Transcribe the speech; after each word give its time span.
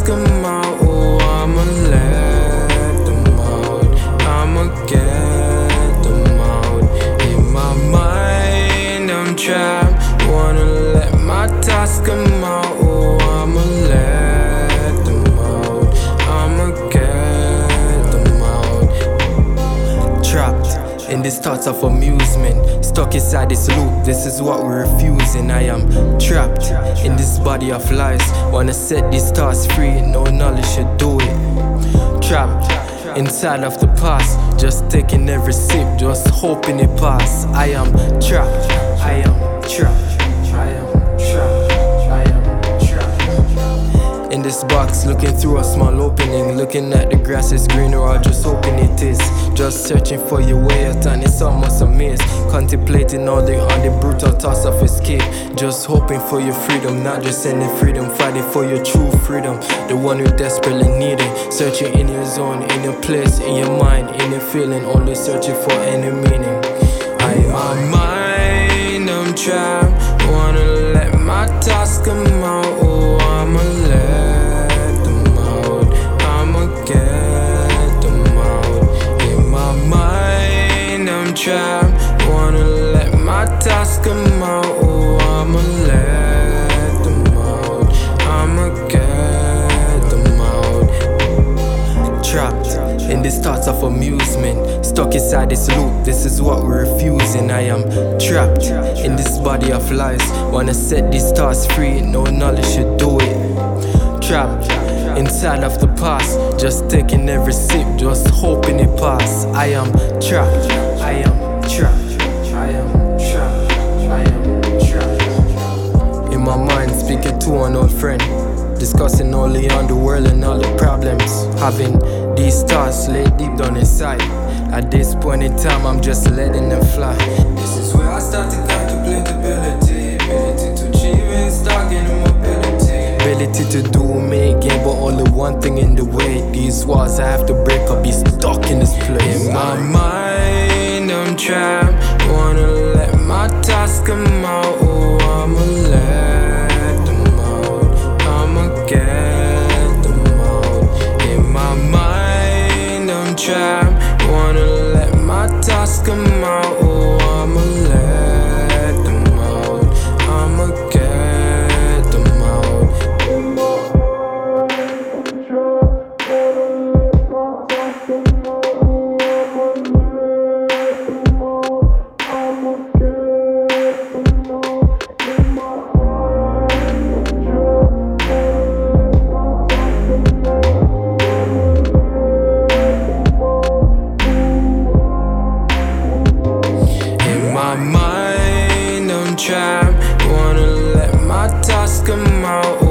ask 0.00 0.06
them 0.06 0.44
out, 0.44 0.78
oh, 0.82 1.18
I'ma 1.18 1.62
let 1.90 3.06
them 3.06 3.38
out. 3.38 3.84
I'ma 4.22 4.64
get 4.86 6.02
them 6.02 6.40
out. 6.40 6.82
In 7.26 7.52
my 7.52 7.74
mind, 7.90 9.10
I'm 9.10 9.36
trapped. 9.36 10.24
Wanna 10.26 10.64
let 10.64 11.18
my 11.20 11.46
thoughts 11.60 12.00
come 12.00 12.44
out, 12.44 12.76
oh, 12.80 13.18
I'ma 13.20 13.62
let 13.88 15.04
them 15.04 15.38
out. 15.38 15.94
I'ma 16.38 16.70
get 16.88 18.12
them 18.12 18.42
out. 18.42 18.88
Trapped 20.24 20.89
in 21.10 21.22
these 21.22 21.38
thoughts 21.38 21.66
of 21.66 21.82
amusement. 21.82 22.84
Stuck 22.84 23.14
inside 23.14 23.48
this 23.50 23.68
loop, 23.68 24.04
this 24.04 24.26
is 24.26 24.40
what 24.40 24.62
we're 24.62 24.86
refusing. 24.86 25.50
I 25.50 25.62
am 25.62 25.88
trapped 26.18 26.70
in 27.04 27.16
this 27.16 27.38
body 27.38 27.72
of 27.72 27.90
lies. 27.90 28.22
Wanna 28.52 28.72
set 28.72 29.10
these 29.10 29.30
thoughts 29.30 29.66
free, 29.66 30.00
no 30.00 30.24
knowledge 30.24 30.66
should 30.66 30.96
do 30.96 31.18
it. 31.20 32.22
Trapped 32.22 33.18
inside 33.18 33.64
of 33.64 33.78
the 33.80 33.88
past, 34.00 34.38
just 34.60 34.88
taking 34.88 35.28
every 35.28 35.52
sip, 35.52 35.98
just 35.98 36.28
hoping 36.28 36.78
it 36.78 36.96
pass. 36.98 37.44
I 37.46 37.66
am 37.66 37.92
trapped, 38.20 38.70
I 39.00 39.22
am 39.24 39.62
trapped. 39.62 40.09
In 44.30 44.42
this 44.42 44.62
box, 44.62 45.06
looking 45.06 45.36
through 45.36 45.58
a 45.58 45.64
small 45.64 46.00
opening, 46.00 46.56
looking 46.56 46.92
at 46.92 47.10
the 47.10 47.16
grass 47.16 47.50
is 47.50 47.66
greener, 47.66 47.98
or 47.98 48.16
just 48.18 48.44
hoping 48.44 48.76
it 48.78 49.02
is. 49.02 49.18
Just 49.54 49.88
searching 49.88 50.20
for 50.28 50.40
your 50.40 50.64
way 50.64 50.86
out, 50.86 51.04
and 51.06 51.24
it's 51.24 51.42
almost 51.42 51.82
a 51.82 51.86
maze. 51.86 52.20
Contemplating 52.48 53.28
all 53.28 53.44
the 53.44 53.58
on 53.58 53.80
the 53.82 53.90
brutal 54.00 54.30
thoughts 54.30 54.64
of 54.64 54.80
escape. 54.84 55.22
Just 55.56 55.84
hoping 55.84 56.20
for 56.20 56.40
your 56.40 56.54
freedom, 56.54 57.02
not 57.02 57.24
just 57.24 57.44
any 57.44 57.66
freedom, 57.80 58.08
fighting 58.08 58.48
for 58.52 58.64
your 58.64 58.84
true 58.84 59.10
freedom. 59.26 59.58
The 59.88 59.96
one 59.96 60.20
you 60.20 60.26
desperately 60.26 60.88
need 60.96 61.18
it. 61.20 61.52
Searching 61.52 61.92
in 61.98 62.06
your 62.06 62.24
zone, 62.24 62.62
in 62.62 62.84
your 62.84 63.00
place, 63.02 63.40
in 63.40 63.56
your 63.56 63.76
mind, 63.82 64.14
in 64.22 64.30
your 64.30 64.40
feeling, 64.40 64.84
only 64.84 65.16
searching 65.16 65.56
for 65.56 65.72
any 65.72 66.12
meaning. 66.12 66.56
I 67.18 67.32
am 67.34 67.90
my 67.90 67.98
mind, 67.98 69.10
I'm 69.10 69.34
trapped. 69.34 70.22
Wanna 70.30 70.64
let 70.94 71.18
my 71.18 71.48
thoughts 71.60 71.98
come 71.98 72.44
out. 72.44 72.89
Trapped. 81.40 82.28
Wanna 82.28 82.64
let 82.64 83.18
my 83.18 83.46
thoughts 83.60 83.96
come 83.98 84.42
out. 84.42 84.66
Oh, 84.66 85.16
I'ma 85.18 85.60
let 85.86 87.04
them 87.04 87.26
out. 87.38 87.90
I'ma 88.26 88.68
get 88.88 90.00
them 90.10 90.40
out. 90.40 90.88
Trapped 92.22 92.76
in 93.10 93.22
these 93.22 93.38
thoughts 93.38 93.66
of 93.68 93.82
amusement. 93.82 94.84
Stuck 94.84 95.14
inside 95.14 95.48
this 95.48 95.68
loop, 95.74 96.04
this 96.04 96.26
is 96.26 96.42
what 96.42 96.62
we're 96.62 96.84
refusing. 96.92 97.50
I 97.50 97.62
am 97.62 97.82
trapped 98.18 98.66
in 99.04 99.16
this 99.16 99.38
body 99.38 99.72
of 99.72 99.90
lies. 99.90 100.22
Wanna 100.52 100.74
set 100.74 101.10
these 101.10 101.32
thoughts 101.32 101.64
free, 101.72 102.02
no 102.02 102.24
knowledge 102.24 102.66
should 102.66 102.98
do 102.98 103.18
it. 103.18 104.20
Trapped 104.20 104.70
inside 105.18 105.64
of 105.64 105.80
the 105.80 105.88
past, 105.96 106.38
just 106.60 106.88
taking 106.90 107.28
every 107.28 107.52
sip, 107.52 107.86
just 107.96 108.28
hoping 108.28 108.78
it 108.78 108.94
pass. 108.98 109.09
I 109.60 109.66
am 109.74 109.92
trapped, 110.22 110.72
I 111.02 111.20
am 111.20 111.60
trapped, 111.68 112.22
I 112.54 112.70
am 112.70 113.18
trapped, 113.18 113.72
I 114.08 114.22
am 114.22 114.62
trapped. 114.80 116.32
In 116.32 116.40
my 116.40 116.56
mind, 116.56 116.90
speaking 116.92 117.38
to 117.40 117.64
an 117.64 117.76
old 117.76 117.92
friend. 117.92 118.22
Discussing 118.78 119.34
only 119.34 119.68
on 119.68 119.86
the 119.86 119.94
world 119.94 120.28
and 120.28 120.42
all 120.46 120.56
the 120.56 120.74
problems. 120.78 121.44
Having 121.60 121.98
these 122.36 122.62
thoughts 122.62 123.06
laid 123.08 123.36
deep 123.36 123.54
down 123.58 123.76
inside. 123.76 124.22
At 124.72 124.90
this 124.90 125.14
point 125.14 125.42
in 125.42 125.54
time, 125.58 125.84
I'm 125.84 126.00
just 126.00 126.30
letting 126.30 126.70
them 126.70 126.82
fly. 126.94 127.14
This 127.56 127.76
is 127.76 127.94
where 127.94 128.10
I 128.10 128.18
start 128.18 128.50
to 128.52 128.56
contemplate 128.56 129.28
ability. 129.28 130.14
Ability 130.24 130.74
to 130.80 130.88
achieve 130.88 131.20
and 131.36 131.52
start 131.52 131.90
gaining 131.90 132.18
mobility. 132.22 132.69
Ability 133.20 133.64
to 133.70 133.82
do, 133.90 134.02
me 134.02 134.58
gain, 134.60 134.82
but 134.82 134.96
only 134.96 135.30
one 135.30 135.60
thing 135.60 135.76
in 135.78 135.94
the 135.94 136.04
way. 136.04 136.40
These 136.52 136.86
walls 136.86 137.20
I 137.20 137.26
have 137.28 137.46
to 137.46 137.54
break 137.64 137.82
up, 137.90 138.02
be 138.02 138.12
stuck 138.12 138.70
in 138.70 138.78
this 138.78 138.94
place. 139.06 139.46
In 139.46 139.52
my 139.52 139.76
mind, 139.76 141.12
I'm 141.12 141.36
trapped. 141.36 141.92
Wanna 142.30 142.66
let 142.66 143.20
my 143.20 143.48
thoughts 143.62 144.00
come 144.00 144.26
out. 144.44 144.74
Oh, 144.80 145.18
I'ma 145.20 145.60
let 145.90 147.06
them 147.06 147.26
out. 147.40 148.22
I'ma 148.22 148.86
get 148.86 150.02
them 150.02 150.26
out. 150.40 151.22
In 151.28 151.46
my 151.52 151.74
mind, 151.74 153.10
I'm 153.10 153.36
trapped. 153.36 154.24
Wanna 154.30 154.64
let 154.94 155.14
my 155.18 155.46
thoughts 155.60 156.00
come 156.00 156.24
out. 156.26 156.39
my 191.30 191.46
task, 191.62 192.08
I'm 192.10 192.44
out. 192.44 192.89